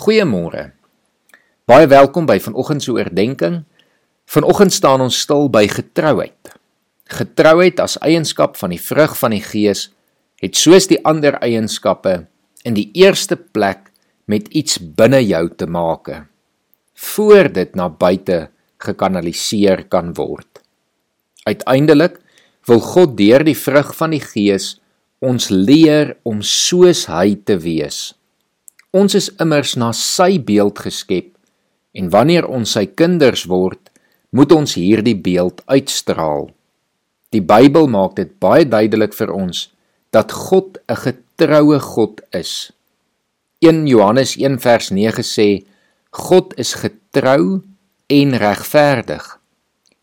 Goeiemôre. 0.00 0.70
Baie 1.68 1.84
welkom 1.84 2.24
by 2.24 2.38
vanoggend 2.40 2.80
se 2.80 2.92
oordeenking. 2.94 3.58
Vanoggend 4.32 4.72
staan 4.72 5.02
ons 5.04 5.18
stil 5.26 5.50
by 5.52 5.66
getrouheid. 5.68 6.52
Getrouheid 7.12 7.82
as 7.84 7.98
eienskap 8.00 8.56
van 8.56 8.72
die 8.72 8.80
vrug 8.80 9.12
van 9.20 9.34
die 9.36 9.42
Gees 9.44 9.90
het 10.40 10.56
soos 10.56 10.88
die 10.88 10.96
ander 11.04 11.36
eienskappe 11.44 12.14
in 12.64 12.78
die 12.78 12.86
eerste 12.96 13.36
plek 13.36 13.90
met 14.24 14.48
iets 14.56 14.78
binne 14.80 15.20
jou 15.20 15.42
te 15.52 15.68
maak 15.68 16.08
voor 17.10 17.50
dit 17.52 17.76
na 17.76 17.90
buite 17.92 18.46
gekanaliseer 18.80 19.84
kan 19.92 20.14
word. 20.16 20.62
Uiteindelik 21.44 22.16
wil 22.70 22.80
God 22.80 23.18
deur 23.20 23.44
die 23.44 23.58
vrug 23.66 23.92
van 24.00 24.16
die 24.16 24.24
Gees 24.24 24.78
ons 25.20 25.50
leer 25.52 26.16
om 26.24 26.40
soos 26.40 27.04
hy 27.12 27.36
te 27.44 27.58
wees. 27.60 28.14
Ons 28.90 29.14
is 29.14 29.28
immers 29.38 29.76
na 29.78 29.92
sy 29.94 30.40
beeld 30.42 30.80
geskep 30.82 31.28
en 31.94 32.08
wanneer 32.10 32.46
ons 32.50 32.72
sy 32.74 32.88
kinders 32.90 33.44
word, 33.46 33.78
moet 34.34 34.50
ons 34.50 34.72
hierdie 34.74 35.14
beeld 35.14 35.60
uitstraal. 35.70 36.48
Die 37.30 37.42
Bybel 37.42 37.86
maak 37.86 38.16
dit 38.18 38.32
baie 38.42 38.66
duidelik 38.66 39.14
vir 39.14 39.30
ons 39.30 39.68
dat 40.10 40.34
God 40.34 40.78
'n 40.90 40.96
getroue 41.06 41.78
God 41.78 42.20
is. 42.34 42.72
1 43.62 43.86
Johannes 43.86 44.34
1 44.36 44.58
vers 44.58 44.90
9 44.90 45.22
sê 45.22 45.62
God 46.10 46.54
is 46.58 46.74
getrou 46.74 47.62
en 48.08 48.34
regverdig. 48.34 49.38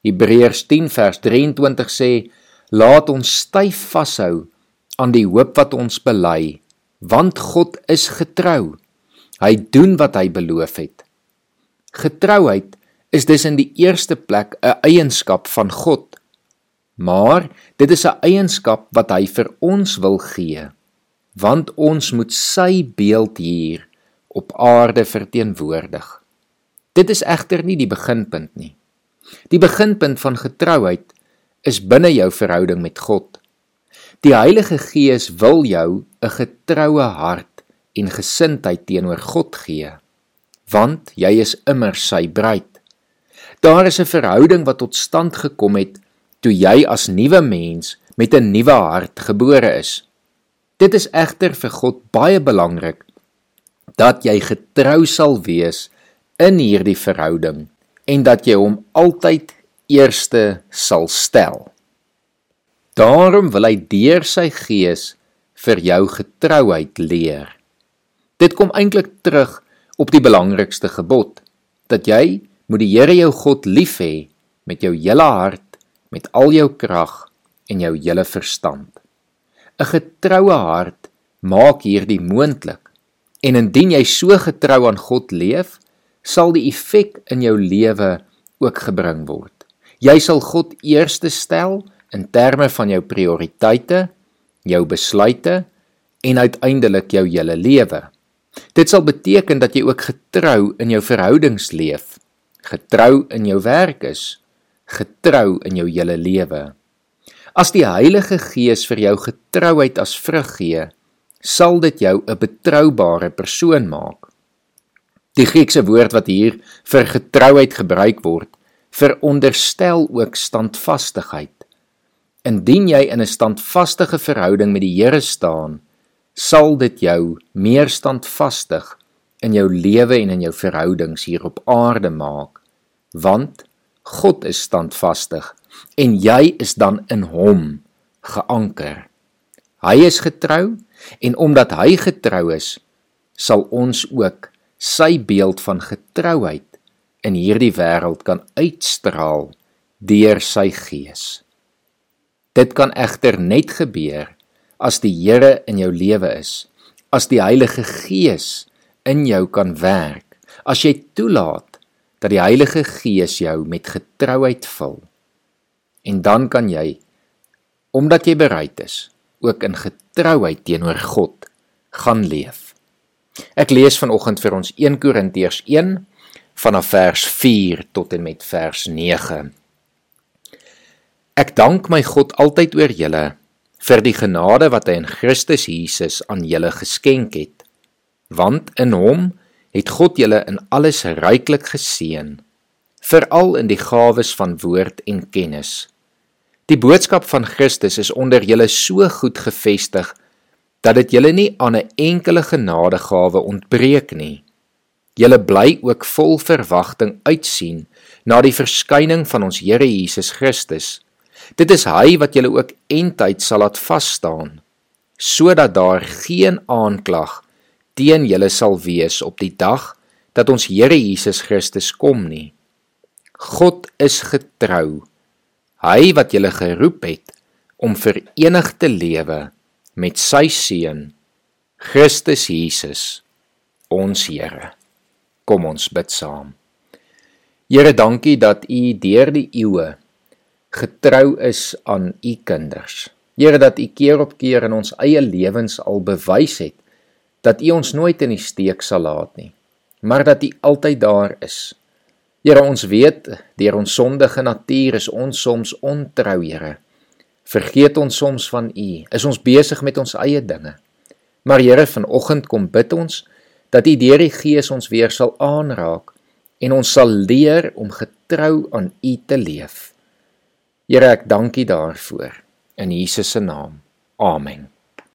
Hebreërs 0.03 0.63
10 0.67 0.87
vers 0.89 1.19
23 1.19 1.91
sê 1.91 2.31
laat 2.71 3.09
ons 3.09 3.39
styf 3.39 3.91
vashou 3.91 4.47
aan 4.95 5.11
die 5.11 5.27
hoop 5.27 5.57
wat 5.57 5.73
ons 5.73 5.99
bely 5.99 6.61
want 6.99 7.39
God 7.39 7.77
is 7.87 8.07
getrou. 8.09 8.77
Hy 9.43 9.53
doen 9.69 9.97
wat 10.01 10.15
hy 10.17 10.29
beloof 10.33 10.79
het. 10.81 11.03
Getrouheid 11.93 12.77
is 13.13 13.27
dus 13.29 13.45
in 13.45 13.57
die 13.57 13.71
eerste 13.77 14.15
plek 14.15 14.57
'n 14.61 14.79
eienskap 14.81 15.47
van 15.47 15.71
God. 15.71 16.17
Maar 16.95 17.49
dit 17.77 17.91
is 17.91 18.05
'n 18.05 18.17
eienskap 18.21 18.87
wat 18.91 19.11
hy 19.11 19.27
vir 19.27 19.53
ons 19.59 19.97
wil 19.97 20.17
gee, 20.17 20.69
want 21.33 21.73
ons 21.75 22.11
moet 22.11 22.33
sy 22.33 22.83
beeld 22.95 23.37
hier 23.37 23.87
op 24.27 24.53
aarde 24.57 25.05
verteenwoordig. 25.05 26.23
Dit 26.93 27.09
is 27.09 27.23
egter 27.23 27.63
nie 27.63 27.75
die 27.75 27.87
beginpunt 27.87 28.55
nie. 28.55 28.75
Die 29.49 29.59
beginpunt 29.59 30.19
van 30.19 30.37
getrouheid 30.37 31.13
is 31.61 31.87
binne 31.87 32.13
jou 32.13 32.31
verhouding 32.31 32.81
met 32.81 32.99
God. 32.99 33.39
Die 34.25 34.33
Heilige 34.33 34.77
Gees 34.77 35.29
wil 35.29 35.63
jou 35.63 36.05
'n 36.21 36.29
getroue 36.29 37.01
hart 37.01 37.46
en 37.97 38.09
gesindheid 38.13 38.85
teenoor 38.85 39.21
God 39.21 39.55
gee, 39.65 39.91
want 40.71 41.11
jy 41.15 41.39
is 41.41 41.55
immer 41.65 41.95
sy 41.95 42.27
bruid. 42.27 42.81
Daar 43.61 43.87
is 43.87 43.99
'n 43.99 44.05
verhouding 44.05 44.65
wat 44.65 44.77
tot 44.77 44.95
stand 44.95 45.35
gekom 45.35 45.75
het 45.75 45.99
toe 46.41 46.53
jy 46.53 46.85
as 46.85 47.07
nuwe 47.07 47.41
mens 47.41 47.97
met 48.17 48.33
'n 48.33 48.51
nuwe 48.51 48.71
hart 48.71 49.19
gebore 49.19 49.77
is. 49.79 50.03
Dit 50.77 50.93
is 50.93 51.09
egter 51.11 51.53
vir 51.53 51.69
God 51.69 52.11
baie 52.11 52.39
belangrik 52.39 53.03
dat 53.97 54.23
jy 54.23 54.39
getrou 54.39 55.05
sal 55.05 55.41
wees 55.41 55.89
in 56.39 56.59
hierdie 56.59 56.97
verhouding 56.97 57.67
en 58.05 58.23
dat 58.23 58.45
jy 58.45 58.53
hom 58.53 58.85
altyd 58.93 59.53
eerste 59.89 60.61
sal 60.69 61.07
stel. 61.07 61.71
Daarom 62.93 63.51
wil 63.51 63.63
hy 63.63 63.75
deur 63.75 64.23
sy 64.23 64.49
gees 64.49 65.15
vir 65.65 65.79
jou 65.79 66.07
getrouheid 66.07 66.97
leer. 66.97 67.56
Dit 68.37 68.53
kom 68.53 68.69
eintlik 68.77 69.09
terug 69.25 69.63
op 69.97 70.11
die 70.13 70.21
belangrikste 70.21 70.91
gebod 70.93 71.41
dat 71.89 72.05
jy 72.05 72.43
moet 72.69 72.83
die 72.83 72.91
Here 72.91 73.15
jou 73.17 73.31
God 73.33 73.65
lief 73.65 73.97
hê 74.03 74.27
met 74.69 74.83
jou 74.85 74.91
hele 74.93 75.25
hart, 75.25 75.79
met 76.13 76.27
al 76.37 76.53
jou 76.53 76.67
krag 76.69 77.31
en 77.71 77.81
jou 77.81 77.95
hele 77.97 78.25
verstand. 78.27 78.91
'n 79.79 79.85
Getroue 79.85 80.53
hart 80.53 81.09
maak 81.41 81.81
hierdie 81.81 82.21
moontlik. 82.21 82.91
En 83.41 83.55
indien 83.55 83.91
jy 83.91 84.03
so 84.03 84.37
getrou 84.37 84.87
aan 84.87 84.97
God 84.97 85.31
leef, 85.31 85.79
sal 86.23 86.51
die 86.51 86.67
effek 86.69 87.21
in 87.31 87.41
jou 87.41 87.57
lewe 87.57 88.19
ook 88.59 88.77
gebring 88.89 89.25
word. 89.27 89.65
Jy 89.99 90.19
sal 90.19 90.41
God 90.41 90.73
eerste 90.83 91.29
stel 91.29 91.85
in 92.13 92.27
terme 92.29 92.69
van 92.69 92.89
jou 92.89 93.01
prioriteite, 93.01 94.09
jou 94.65 94.85
besluite 94.85 95.65
en 96.21 96.37
uiteindelik 96.37 97.11
jou 97.11 97.25
hele 97.25 97.55
lewe. 97.55 98.01
Dit 98.73 98.89
sal 98.89 99.03
beteken 99.03 99.59
dat 99.59 99.75
jy 99.75 99.83
ook 99.87 100.01
getrou 100.01 100.73
in 100.79 100.89
jou 100.89 101.01
verhoudings 101.01 101.71
leef, 101.71 102.19
getrou 102.63 103.25
in 103.33 103.45
jou 103.45 103.59
werk 103.61 104.03
is, 104.03 104.37
getrou 104.85 105.57
in 105.65 105.75
jou 105.75 105.87
hele 105.89 106.17
lewe. 106.17 106.73
As 107.57 107.73
die 107.73 107.85
Heilige 107.87 108.37
Gees 108.37 108.85
vir 108.85 108.99
jou 109.01 109.15
getrouheid 109.17 109.97
as 109.97 110.13
vrug 110.15 110.49
gee, 110.59 110.87
sal 111.41 111.79
dit 111.79 112.01
jou 112.01 112.23
'n 112.27 112.37
betroubare 112.37 113.29
persoon 113.29 113.87
maak. 113.89 114.29
Die 115.37 115.45
Griekse 115.45 115.83
woord 115.85 116.13
wat 116.13 116.27
hier 116.27 116.59
vir 116.83 117.05
getrouheid 117.05 117.73
gebruik 117.73 118.23
word, 118.23 118.49
veronderstel 118.91 120.07
ook 120.09 120.35
standvastigheid. 120.35 121.53
Indien 122.45 122.87
jy 122.87 123.09
in 123.11 123.21
'n 123.21 123.25
standvastige 123.25 124.17
verhouding 124.17 124.71
met 124.71 124.81
die 124.81 125.03
Here 125.03 125.21
staan, 125.21 125.81
sal 126.37 126.75
dit 126.77 127.01
jou 127.01 127.37
meer 127.57 127.89
standvastig 127.89 128.85
in 129.41 129.55
jou 129.57 129.65
lewe 129.73 130.19
en 130.21 130.35
in 130.35 130.43
jou 130.45 130.53
verhoudings 130.53 131.25
hier 131.25 131.41
op 131.49 131.57
aarde 131.65 132.11
maak, 132.13 132.61
want 133.17 133.65
God 134.21 134.45
is 134.45 134.61
standvastig 134.61 135.49
en 135.97 136.13
jy 136.21 136.53
is 136.61 136.75
dan 136.77 137.01
in 137.13 137.25
hom 137.33 137.63
geanker. 138.21 139.07
Hy 139.81 139.97
is 140.05 140.21
getrou 140.21 140.77
en 141.21 141.37
omdat 141.41 141.73
hy 141.77 141.97
getrou 141.97 142.53
is, 142.53 142.77
sal 143.33 143.65
ons 143.73 144.05
ook 144.13 144.51
sy 144.77 145.17
beeld 145.17 145.61
van 145.65 145.81
getrouheid 145.81 146.77
in 147.25 147.33
hierdie 147.37 147.73
wêreld 147.73 148.21
kan 148.25 148.45
uitstraal 148.57 149.49
deur 149.97 150.41
sy 150.41 150.69
gees. 150.73 151.41
Dit 152.53 152.77
kan 152.77 152.93
egter 152.93 153.41
net 153.41 153.73
gebeur 153.81 154.36
as 154.77 155.01
die 155.03 155.13
Here 155.13 155.61
in 155.67 155.79
jou 155.81 155.91
lewe 155.91 156.29
is, 156.39 156.67
as 157.13 157.29
die 157.31 157.41
Heilige 157.41 157.83
Gees 157.87 158.67
in 159.07 159.25
jou 159.25 159.45
kan 159.49 159.75
werk, 159.81 160.37
as 160.65 160.83
jy 160.85 160.93
toelaat 161.17 161.79
dat 162.21 162.33
die 162.33 162.41
Heilige 162.41 162.83
Gees 162.85 163.39
jou 163.41 163.61
met 163.69 163.87
getrouheid 163.87 164.65
vul. 164.65 164.99
En 166.07 166.21
dan 166.25 166.47
kan 166.49 166.69
jy 166.69 166.99
omdat 167.97 168.27
jy 168.27 168.35
bereid 168.37 168.77
is, 168.83 169.07
ook 169.41 169.63
in 169.65 169.77
getrouheid 169.77 170.63
teenoor 170.67 170.99
God 171.01 171.47
gaan 171.97 172.25
leef. 172.27 172.73
Ek 173.57 173.71
lees 173.73 173.97
vanoggend 174.01 174.41
vir 174.41 174.57
ons 174.57 174.73
1 174.75 174.97
Korintiërs 175.01 175.63
1 175.65 175.95
vanaf 176.57 176.91
vers 176.93 177.23
4 177.37 177.85
tot 177.93 178.13
en 178.17 178.23
met 178.25 178.43
vers 178.43 178.85
9. 178.89 179.51
Ek 181.37 181.53
dank 181.57 181.89
my 181.93 182.01
God 182.05 182.33
altyd 182.41 182.77
oor 182.77 182.93
julle 182.97 183.25
vir 183.77 184.01
die 184.01 184.15
genade 184.15 184.69
wat 184.73 184.87
hy 184.89 184.97
in 185.01 185.09
Christus 185.09 185.67
Jesus 185.69 186.21
aan 186.31 186.43
julle 186.47 186.71
geskenk 186.73 187.37
het. 187.37 187.65
Want 188.29 188.71
in 188.79 188.95
hom 188.97 189.31
het 189.75 189.91
God 189.93 190.17
julle 190.17 190.41
in 190.49 190.59
alles 190.73 191.03
ryklik 191.05 191.69
geseën, 191.73 192.37
veral 193.01 193.55
in 193.59 193.69
die 193.69 193.79
gawes 193.79 194.33
van 194.35 194.57
woord 194.63 195.03
en 195.05 195.21
kennis. 195.29 195.87
Die 196.67 196.79
boodskap 196.79 197.23
van 197.23 197.45
Christus 197.47 197.97
is 198.01 198.11
onder 198.11 198.43
julle 198.43 198.67
so 198.67 199.07
goed 199.21 199.37
gefestig 199.39 200.09
dat 200.83 200.97
dit 200.99 201.13
julle 201.15 201.31
nie 201.31 201.55
aan 201.57 201.75
'n 201.75 201.89
enkele 201.95 202.43
genadegawe 202.43 203.39
ontbreek 203.39 204.11
nie. 204.11 204.43
Julle 205.15 205.39
bly 205.39 205.79
ook 205.81 206.05
vol 206.05 206.37
verwagting 206.37 207.19
uitsien 207.23 207.87
na 208.25 208.41
die 208.41 208.53
verskyning 208.53 209.27
van 209.27 209.43
ons 209.43 209.59
Here 209.59 209.87
Jesus 209.87 210.31
Christus. 210.31 211.01
Dit 211.55 211.71
is 211.71 211.85
hy 211.87 212.17
wat 212.19 212.35
julle 212.35 212.51
ook 212.51 212.73
eintyd 212.91 213.43
sal 213.43 213.63
laat 213.63 213.79
vas 213.79 214.15
staan 214.19 214.57
sodat 215.17 215.73
daar 215.73 216.03
geen 216.05 216.59
aanklag 216.69 217.39
teen 217.97 218.27
julle 218.29 218.51
sal 218.53 218.75
wees 218.77 219.23
op 219.25 219.39
die 219.41 219.53
dag 219.57 219.95
dat 220.37 220.51
ons 220.53 220.67
Here 220.69 220.93
Jesus 220.93 221.41
Christus 221.41 221.89
kom 221.89 222.27
nie. 222.29 222.53
God 223.33 223.87
is 223.97 224.21
getrou 224.29 225.07
hy 225.81 226.13
wat 226.17 226.33
julle 226.33 226.51
geroep 226.53 227.05
het 227.05 227.33
om 227.81 227.97
verenig 227.97 228.71
te 228.77 228.89
lewe 228.89 229.47
met 229.97 230.21
sy 230.21 230.45
seun 230.53 231.07
Christus 231.77 232.47
Jesus 232.49 233.03
ons 233.93 234.27
Here. 234.29 234.73
Kom 235.47 235.65
ons 235.65 235.87
bid 235.93 236.11
saam. 236.11 236.51
Here, 237.71 237.93
dankie 237.93 238.37
dat 238.39 238.65
U 238.69 238.81
deur 238.97 239.31
die 239.33 239.47
eeue 239.63 239.95
getrou 240.69 241.37
is 241.39 241.75
aan 241.83 242.13
U 242.21 242.33
kinders. 242.43 243.09
Here, 243.37 243.57
dat 243.57 243.79
U 243.79 243.87
keer 243.87 244.19
op 244.19 244.37
keer 244.37 244.63
in 244.63 244.73
ons 244.73 244.95
eie 244.97 245.21
lewens 245.21 245.79
al 245.81 246.01
bewys 246.01 246.57
het 246.63 246.75
dat 247.45 247.61
U 247.61 247.71
ons 247.77 247.93
nooit 247.93 248.21
in 248.21 248.33
die 248.33 248.41
steek 248.41 248.81
sal 248.81 249.05
laat 249.05 249.35
nie. 249.37 249.51
maar 250.01 250.23
dat 250.23 250.43
U 250.43 250.51
altyd 250.61 250.99
daar 250.99 251.35
is. 251.39 251.73
Here, 252.41 252.61
ons 252.61 252.83
weet 252.83 253.29
deur 253.55 253.75
ons 253.75 253.93
sondige 253.93 254.41
natuur 254.41 254.99
is 255.01 255.09
ons 255.09 255.41
soms 255.41 255.73
ontrou, 255.79 256.45
Here. 256.45 256.77
Vergeet 257.47 257.97
ons 257.97 258.17
soms 258.17 258.49
van 258.49 258.69
U. 258.75 258.89
Is 259.09 259.25
ons 259.25 259.41
besig 259.41 259.81
met 259.81 259.97
ons 259.97 260.15
eie 260.21 260.41
dinge. 260.45 260.75
Maar 261.43 261.63
Here, 261.63 261.87
vanoggend 261.87 262.47
kom 262.47 262.69
bid 262.71 262.93
ons 262.93 263.25
dat 263.73 263.87
U 263.87 263.95
deur 263.99 264.21
die 264.23 264.31
Gees 264.31 264.71
ons 264.71 264.87
weer 264.93 265.11
sal 265.11 265.33
aanraak 265.43 266.13
en 266.63 266.73
ons 266.73 266.91
sal 266.91 267.09
leer 267.09 267.71
om 267.75 267.91
getrou 267.91 268.67
aan 268.71 268.91
U 269.03 269.17
te 269.25 269.37
leef. 269.37 269.96
Here, 270.87 271.07
ek 271.11 271.25
dank 271.27 271.57
U 271.59 271.65
daarvoor 271.67 272.31
in 272.79 272.93
Jesus 272.95 273.33
se 273.35 273.41
naam. 273.43 273.81
Amen. 274.23 274.69